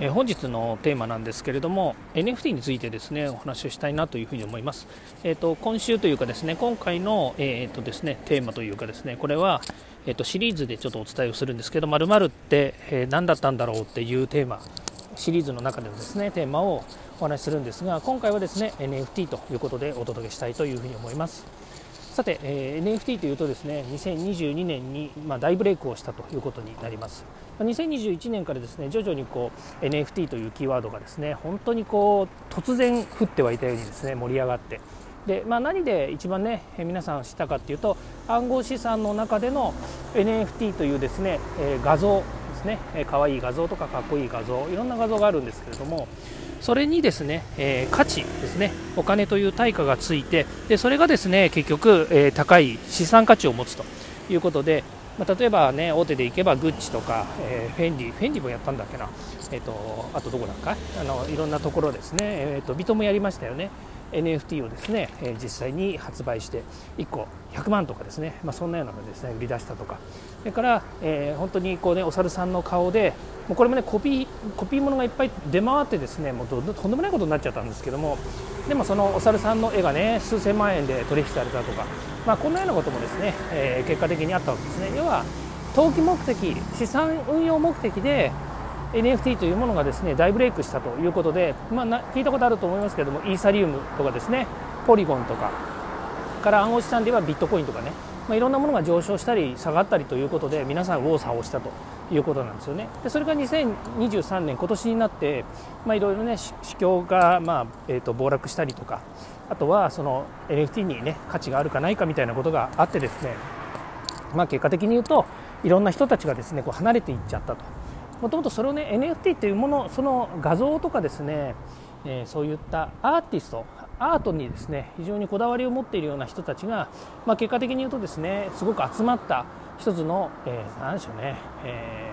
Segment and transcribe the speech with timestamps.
[0.00, 4.86] え本日のテーマなんですけれども NFT についてですねお話をしたいなというふうに思います。
[5.22, 9.60] え、ー、と今週というかですね今回のえっ、とですねテーマというかですねこれは
[10.06, 14.60] え、ー、とシリーズでちょっとお伝えをするんですけど〇〇って、え何だったんだろうっていうテーマ
[15.16, 16.82] シリーズの中でのですねテーマを
[17.20, 21.44] お話しするんですが今回はですね NFT ということでお届けしたいというふうに思います。
[22.10, 27.24] さて、えー、NFT というとですね2022年に、まあ、大ブレイクをしたということになります。
[27.60, 34.80] 2021年からですね徐々にこう NFT というキーワードがですね本当にこう突然降ってはいたようにですね盛り上がって。
[35.26, 37.96] で、まあ、何で一番ね皆さん知ったかっていうと
[38.26, 39.72] 暗号資産の中での
[40.14, 42.24] NFT というですね、えー、画像で
[42.56, 42.78] すね。
[43.08, 46.08] 可愛い画像とかかっこいい画像いろんな画像があるんですけれども
[46.60, 53.84] それにですね、えー、価値ですねお金という対価がついてでそれがですね結局、えー、高い資産価値を持つと
[54.30, 54.84] いうことで、
[55.18, 59.08] まあ、例えばね大手でいけばグッチとか、えー、フェンディフェンディもやったんだっけな、
[59.50, 63.70] えーと、あとどこだっかあのいろんなところですね、えーとビトもやりましたよね。
[64.12, 66.62] NFT をですね、え実際に発売して
[66.98, 69.98] 1個100万とかですね、まあ、そんなようなのですね売り出したとか。
[70.40, 73.12] それから、えー、本当にこうねお猿さんの顔で
[73.46, 78.16] もうこれもねコピーコピーものがいっぱい出回ってですねもうとんでもないことになっちゃったんですけども
[78.68, 81.84] でもそのお猿さんの絵がね数千万円で取引されたとか、
[82.26, 84.96] まあ、こんなようなこともですね、えー、結果的にあったわけですね。
[84.96, 85.24] 要は
[85.74, 88.32] 投機目的資産運用目的で
[88.92, 94.46] NFT というものがですね大ブレイクしたということで、まあ、聞いたことあると思いますけれどもイーサリウムとかですね
[94.86, 95.50] ポリゴンとか
[96.42, 97.92] から暗号資産ではビットコインとかね、
[98.28, 101.70] まあ、いろんなものが上昇したり下がったりということで皆さん右往左往したと
[102.10, 102.88] いうことなんですよね。
[103.04, 105.44] でそれが2023年今年になって、
[105.86, 109.00] いろいろね市況が、まあえーと、暴落したりとか
[109.48, 113.34] あとはその NFT にね価値があるかないかみたいなことがあってですね、
[114.34, 115.24] まあ、結果的に言うと
[115.62, 117.64] いろんな人たちがですねこう離れていっちゃったと。
[118.20, 121.54] もともとそれをね NFT というものその画像とかですね、
[122.04, 123.64] えー、そういったアーティスト
[123.98, 126.88] アートにですね非常にこだわりを持っているような人たちが、
[127.26, 129.44] まあ、結果的に言うとですねすごく集まった
[129.78, 132.12] 一つの、えー、何でしょうね、え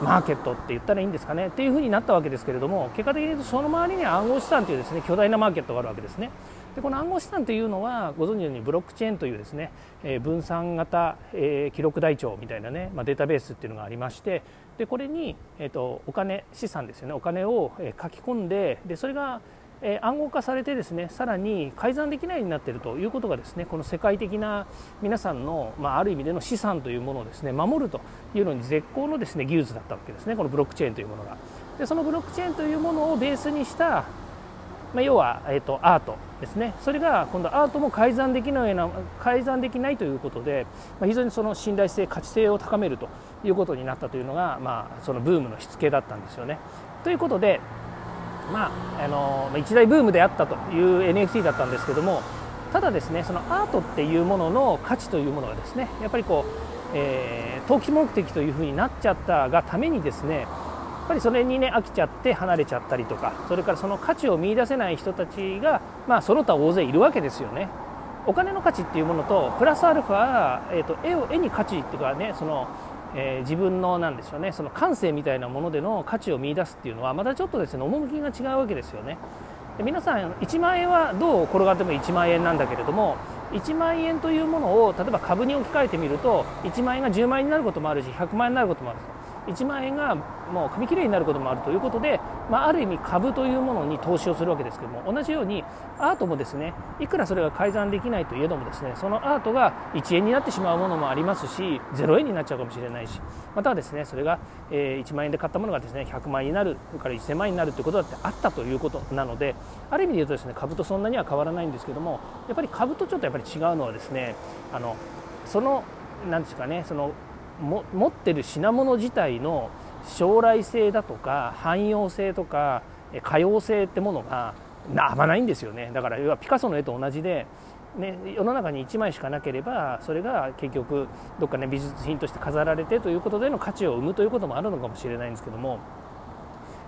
[0.00, 6.30] ー、マーケットって言ったらいいんですかねっていうふうになったわけですけれども結果的に言うとその周りに暗号資産というですね巨大なマーケットがあるわけですね。
[6.76, 9.72] でこの暗号資産というのはご存知のようにブロックチェーンというですね、
[10.04, 14.42] えー、分散型、えー、記録台帳みたいなね、まあ、データベースっていうのがありまして
[14.78, 17.14] でこれに、えーと、お金資産ですよね。
[17.14, 19.40] お金を、えー、書き込んででそれが
[19.82, 24.66] え暗号化されてですねさらに改ざんできないようになっているということがですねこの世界的な
[25.02, 28.00] 皆さんの、まあ、ある意味での資産というものをですね守ると
[28.34, 30.34] いうのに絶好のですね技術だったわけですね。
[30.36, 31.36] このブロックチェーンというものが。
[31.78, 34.04] でそのブロックチェーンというものをベースにした
[34.94, 36.72] まあ、要は、えーと、アートですね。
[36.80, 38.88] それが今度アートも改ざんできないような
[39.20, 40.66] 改ざんできないということで、
[40.98, 43.08] まあ、非常にその信頼性価値性を高めると。
[43.44, 46.58] いうことになったというのが、まあ、そのブームのしつけだったんですよね。
[47.04, 47.60] ということで、
[48.52, 52.22] まあ、あの一大ブームであったという NFT だったんですけども
[52.72, 67.68] ただですねそのアートっていうものの価値というものがですねやっぱりこう、えー、投機目的というふうになっちゃったがためにですねやっぱりそれにね飽きちゃって離れちゃったりとかそれからその価値を見いだせない人たちが、まあ、その他大勢いるわけですよね。
[68.28, 72.68] お金の価値っていうものとプラスアルファ、えーと、絵を絵に価値っていうかねその、
[73.14, 79.18] えー、自分のなんでしょうねその感性みたいなものでの価値を見出すっていうのはまたちょっとですね趣が違うわけですよね。
[79.78, 83.16] で皆さん1万円はどう転がっても1万円なんだけれども
[83.52, 89.15] 1万円というものを例えば株に置き換えてみると1万円が10万円になることもあるし100万円になることもあるんです
[89.46, 92.20] 1万円がもう紙切れになることもあるということで、
[92.50, 95.64] まあ、ある意味株というものに投資をするわけですけども同じように
[95.98, 103.20] アートもですねいくらそれが改ざんできないといえどもですねそのアートが1円になってしまうものもありますし0円になっちゃうかもしれないし
[103.54, 104.38] またはですねそれが、
[104.70, 109.54] 1万円で買ったものがですね100万円になるそれから1000万円になるということだってあったということなので
[109.90, 114.34] ある意味で言うとですね株とそんなには変わらないんですけどもやっぱり株とちょっとやっぱり違うのはですね
[114.72, 114.96] あの
[115.44, 115.84] その
[116.30, 117.12] なんですかねその
[117.60, 119.70] 持ってる品物自体の
[120.06, 122.82] 将来性だとか汎用性とか
[123.22, 124.54] 可用性ってものが
[124.96, 125.90] あまないんですよね。
[125.94, 127.46] だから要はピカソの絵と同じで、
[127.96, 131.08] ね、世の中に1枚しかなければそれが結局
[131.40, 135.78] どっかね美術品として飾られてということでの価値を生むということもあるのかもしれないんですけども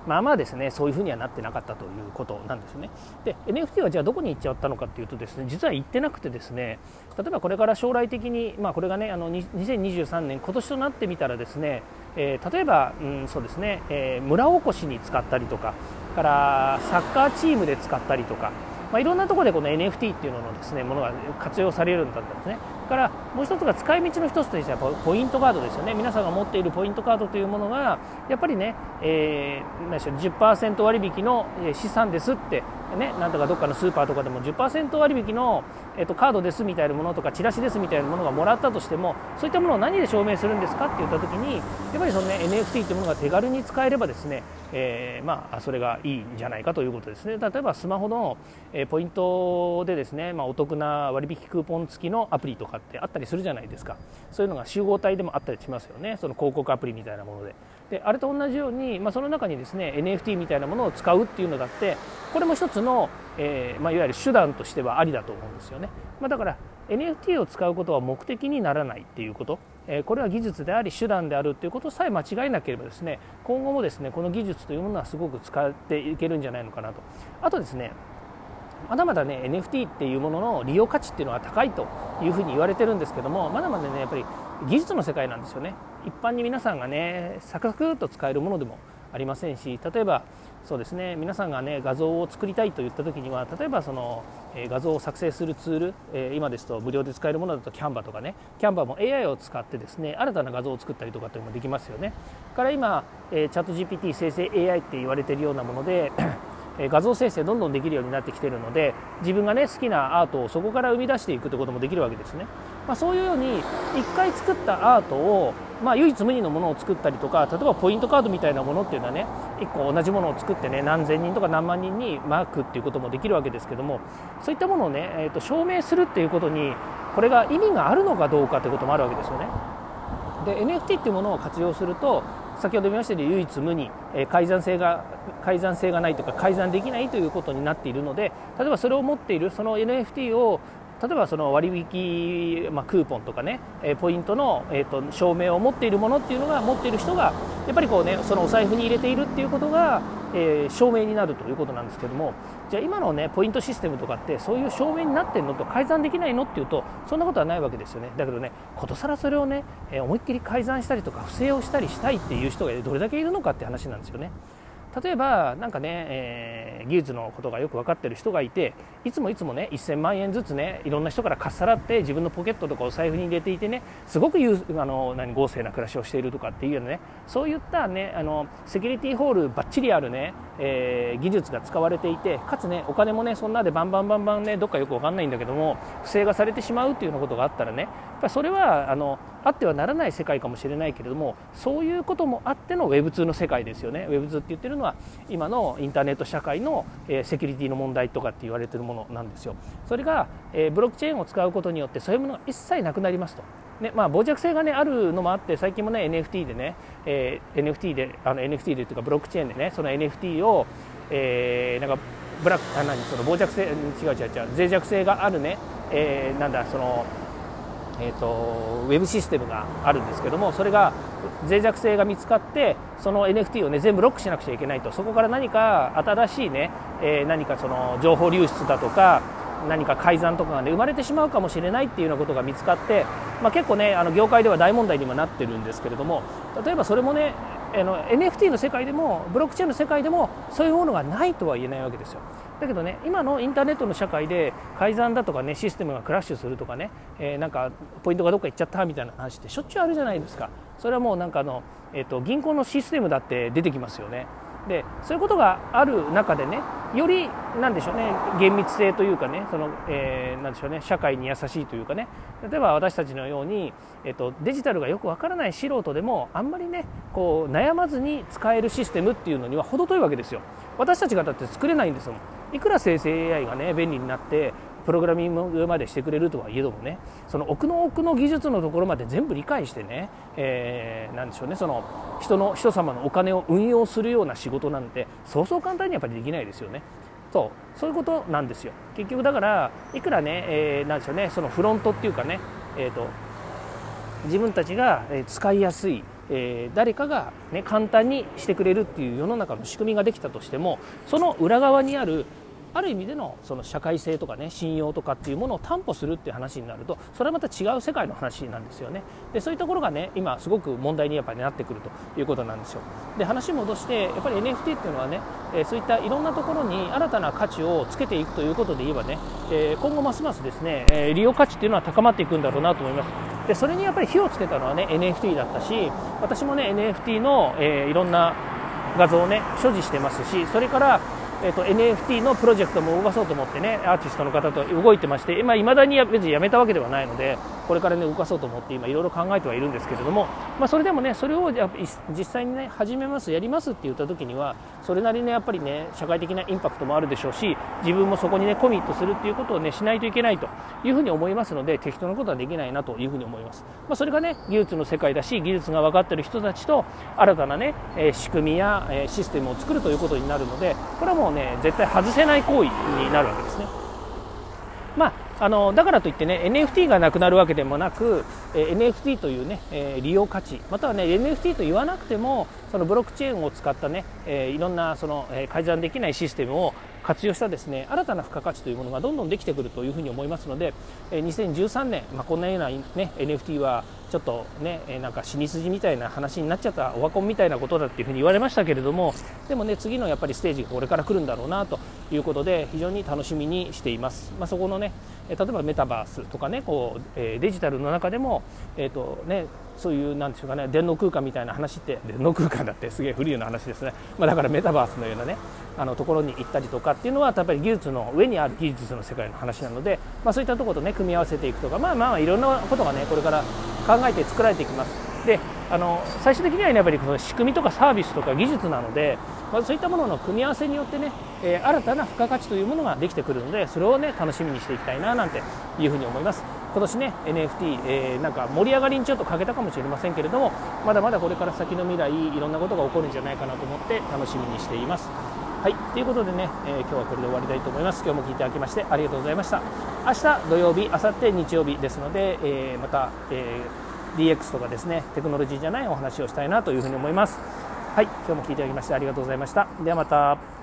[0.09, 2.89] まあまあですねそういうふうにはなってなかったということなんですね。
[3.25, 6.79] で NFT はじゃあどこに行っちゃったのかっていうとですね実は行ってなくてですね
[7.19, 11.83] 例えばこれから将来的にまあこれがねあの2023年今年となってみたらですね、
[12.17, 15.75] えー、例えば、うん、そうですね、えー、村おこしに使ったりとか
[16.17, 18.51] からサッカーチームで使ったりとか
[18.93, 22.59] まあ、いろんなところでこの NFT っていうののですねものが活用されるんだったんですね。
[22.89, 25.95] からもう一つが使い道の一つとしてはポイントカードですよね。
[25.95, 27.99] 皆さんが持っているポイントカードというものが
[28.29, 32.63] やっぱりね、えー、何でしょう10%割引の資産ですって
[32.97, 35.63] ね、なんとかどっかのスーパーとかでも10%割引の、
[35.97, 41.63] えっと、カードですみたいなものとかチラシですみたいなものがもらったとしてもそういったものを何で証明するんですかって言った時にや
[41.97, 44.43] っぱりその、ね、NFT というものが手軽に使えればですね、
[44.73, 47.37] えー、まあ、それがいいんじゃないかということですね。
[47.39, 48.37] 例えばスマホの、
[48.73, 53.97] えー、ポイントでですね、まあ、お得な割引クーポン付きのアプリとかってあったりするじゃないですか。
[54.33, 56.17] そういうのが集合体でもあったりしますよね。
[56.21, 57.55] その広告アプリみたいなもので。
[57.91, 61.97] であれと同じように、まあ、その中にですね NFT みたいなものを使うっていうのだって
[62.33, 63.09] これも一つの、
[63.39, 65.89] えーまあ、いわゆる手段としてはありだと思うんですよね、
[66.21, 66.57] まあ、だから
[66.89, 77.01] NFT を使うことは目的にならないっていうこと、えー、これは技術であり手段であるっていうことさえ間違えなければですね今後もですねこの技術というものはすごく使っていけるんじゃないのかなと。
[77.43, 77.93] あとですね
[78.89, 81.87] まだまだね NFT っていうものの利用価値っていうのは高いと
[82.23, 84.25] いうふうに言われてるんですけどもまだまだねやっぱり
[84.67, 85.75] 技術の世界なんですよね。
[86.05, 88.79] 一般に皆さんがねサクサクっと使えるものでも
[89.13, 90.23] ありませんし例えば
[90.65, 94.23] そうですね皆さんがね画像を作りたいと言った時には例えばその、
[94.55, 98.35] え、画像を作成するツール、え、今ですと無料で使えるものだとキャンバとかね。
[98.59, 102.13] キャンバも AI を使ってですね新たな画像を作ったりとかっていうのもできますよね。
[102.55, 106.13] から今、え、チャット GPT 生成 AI って言われてるようなもので
[106.79, 112.47] 画像生成どんどんできるようになってきてるので自分がね好きなアートをそこから生み出していくということもできるわけですね、
[112.87, 119.27] まあ、そういうように1回作ったアートをまあ、唯一無二のものを作ったりとか例えばポイントカードみたいなものっていうのはね
[119.61, 124.01] 1個同じものを作ってね何千人とか何万人にマークっていうこともできるわけですけども
[124.43, 126.75] そういったものをね、えー、と証明するっていうことに
[127.15, 129.47] これが意味があるのかどうかということもあるわけですよね。
[130.45, 132.23] で NFT っていうものを活用すると
[132.61, 135.05] 先ほど見ましたように唯一無二、え改ざん性が
[135.45, 140.61] 改ざん性がないとか改ざんできないということになっているので例えばそれを持っているその NFT を
[141.01, 147.33] 例えばその割引、まあ、クーポンとかね、えポイントの、えーと、証明を持っているものっていうのが持っている人が
[147.67, 150.03] やっぱりこうねそのお財布に入れているっていうことが、
[150.35, 152.35] えー、証明になるということなんですけども
[152.71, 164.31] じゃあ今のねポイントシステムとかってそういう証明になってるのと改ざんできないのっていうとそんなことはないわけですよねだけどねことさらそれをね、え、思いっきり改ざんしたりとか不正をしたりしたいっていう人がどれだけいるのかって話なんですよね。
[165.03, 168.75] 例えば何かね、えー、技術のことがよく分かってる人がいて
[169.05, 187.89] いつもいつもね1000万円ずつねいろんな人からかっさらって自分のポケットとかお財布に入れていてねすごくあの何豪勢な暮らしをしているとかっていうようなねそういったねあのセキュリティホールばっちりあるね、えー、技術が使われていてかつねお金もねそんなでバンバンバンバンねどっかよく分かんないんだけども不正がされてしまうっていうようなことがあったらねや
[188.19, 194.07] っぱそれはあのあってはならない世界かもしれないけれどもそういうこともあっての Web2 の世界ですよね。
[194.11, 194.95] Web2 って言ってるのは
[195.29, 199.55] 今のインターネット社会の、えセキュリティの問題とかって言われてるものなんですよ。
[199.87, 203.43] それが、えブロックチェーンを使うことによってそういうものが一切なくなりますと。
[203.81, 206.75] ねまあ、傍若性が、ね、あるのもあって最近も、ね、NFT でね、
[207.07, 210.48] えー、NFT であの NFT でというかブロックチェーンでねその NFT を、
[211.11, 212.03] えー、なんか
[212.43, 215.59] ブラックあ何その傍若性違う違う違う脆弱性があるね、
[215.91, 217.05] えー、なんだその
[218.01, 220.93] えーと、ウェブシステムがあるんですけどもそれが
[221.49, 224.93] 脆弱性が見つかってその NFT を、ね、全部ロックしなくちゃいけないと。
[224.93, 226.71] そこから何か新しいね、
[227.03, 229.21] えー、何かその情報流出だとか
[229.69, 233.05] 何か改ざんとかが、ね、生まれてしまうかもしれないっていうようなことが見つかって、
[233.43, 236.23] まあ、結構ねあの業界では大問題にもなってるんですけれども
[236.65, 237.35] 例えばそれもね
[237.75, 242.21] あの NFT の世界でもブロックチェーンの世界でもそういうものがないとは言えないわけですよ。
[242.61, 247.71] だけどね今のインターネットの社会で改ざんだとかねシステムがクラッシュするとかね、えー、なんか
[248.03, 254.27] ポイントがどっか行っちゃったみたいな話ってしょっちゅうあるじゃないですかそれはもうなんかあの、えーと、銀行のシステムだって出てきますよね
[254.67, 256.61] でそういうことがある中でね
[256.95, 257.29] より
[257.61, 262.09] なんでしょうね厳密性というかねその、えー、なんでしょうね社会に優しいというかね
[262.43, 263.73] 例えば私たちのように、
[264.05, 270.41] えっと、デジタルがよくわからない素人でもあんまりねこう悩まずに使えるシステムっていうのには程遠いわけですよ。
[270.79, 272.19] 私たちがだって作れないんですもん。
[272.53, 274.55] いくら生成 AI がね便利になって
[274.89, 276.97] プログラミングまでしてくれるとはいえどもね
[277.29, 286.81] その奥の奥の技術のところまで全部理解してね、えー、なんでしょうねその人の人様のお金を運用するような仕事なんてそうそう簡単にやっぱりできないですよね。
[287.35, 292.41] そうそういうことなんですよ結局だからいくらね、えー、なんでしょうねそのフロントっていうかね、
[292.79, 293.09] えーと、
[294.25, 302.27] 自分たちが使いやすいえー、誰かが、ね、簡単にしてくれるっていう世の中の仕組みができたとしてもその裏側にある
[302.75, 309.03] ある意味でのその社会性とかね信用とかっていうものを担保するっていう話になるとそれはまた違う世界の話なんですよね。
[309.33, 312.81] でそういうところがね今すごく問題にやっぱりなってくるということなんですよ。
[313.19, 315.21] で話戻してやっぱり NFT っていうのはね、
[315.55, 319.19] えそういったいろんなところに新たな価値をつけていくということで言えばね、
[319.51, 323.39] え今後ますますですね、え利用価値っていうのは高まっていくんだろうなと思います。
[323.49, 328.35] でそれにやっぱり火をつけたのはね NFT だったし私もね NFT の、えー、いろんな
[328.99, 331.01] 画像をね所持してますしそれから
[331.43, 340.27] えーと、NFT のプロジェクトも動かそうと思ってねアーティストの方と動いてましていまあ、だに別にやめたわけではないのでこれからね動かそうと思って今いろいろ考えてはいるんですけれども、
[340.59, 341.53] まあ、それでもねそれを
[342.17, 350.49] 実際にね始めますやりますって言った時にはそれなりにやっぱりね社会的なインパクトもあるでしょうし自分もそこにねコミットするっていうことをねしないといけないと
[350.83, 357.75] いうふうに思いますので適当なことはできないなというふうに思います、まあ、それがね技術の世界だし技術が分かっている人たちと新たなね、
[358.13, 362.71] 仕組みや、システムを作るということになるのでこれはもうね絶対外せない行為
[363.03, 363.67] になるわけですね。
[364.97, 380.75] まああのだからといってね NFT がなくなるわけでもなく、え NFT というね、え利用価値またはね NFT と言わなくてもそのブロックチェーンを使ったね、えいろんなその、え改ざんできないシステムを活用したですね新たな付加価値というものがどんどんできてくるというふうに思いますので、
[381.13, 389.15] え2013年、まあ、こんなような、ね、NFT はちょっとね、なんか死に筋みたいな話になっちゃったオワコンみたいなことだっていうふうに言われましたけれども
[389.49, 391.79] でもね次のやっぱりステージがこれから来るんだろうなと
[392.11, 394.33] いうことで非常に楽しみにしています。
[394.39, 394.93] まあ、そこのね
[395.29, 398.43] 例えばメタバースとかねこう、えデジタルの中でも、
[398.79, 399.45] えーとね、
[399.77, 405.37] そういうなんでしょうかね電脳空間みたいな話って電脳空間だってすげえ古いような話ですね、まあ、だからメタバースのようなね
[405.77, 413.45] あのところに行ったりとかっていうのはやっぱり技術の上にある技術の世界の話なので、まあ、そういったところとね組み合わせていくとかまあまあいろんなことがねこれから
[413.89, 415.09] 考えて作られていきます。
[415.27, 415.41] で
[415.71, 419.19] あの最終的には、ね、やっぱりこの仕組みとかサービスとか技術なので、
[419.53, 425.43] まあ、そういったものの組み合わせによってね、えー、新たな付加価値というものができてくるのでそれをね楽しみにしていきたいななんて
[425.79, 426.43] いうふうに思います。
[426.73, 430.53] 今年ね NFT、えー、なんか盛り上がりにちょっと欠けたかもしれませんけれども
[430.87, 435.09] まだまだこれから先の未来いろんなことが起こるんじゃないかなと思って楽しみにしています。
[435.63, 438.03] はいということでね、えー、今日はこれで終わりたいと思います。
[438.05, 439.61] 今日も聞いていただきましてありがとうございました。
[440.07, 443.89] 明日土曜日明後日日曜日ですので、えー、また、えー
[444.19, 447.39] DX とかですねテクノロジーじゃないお話をしたいなというふうに思います。
[447.95, 449.69] はい今日も聞いていただきましてありがとうございました。
[449.85, 450.58] ではまた。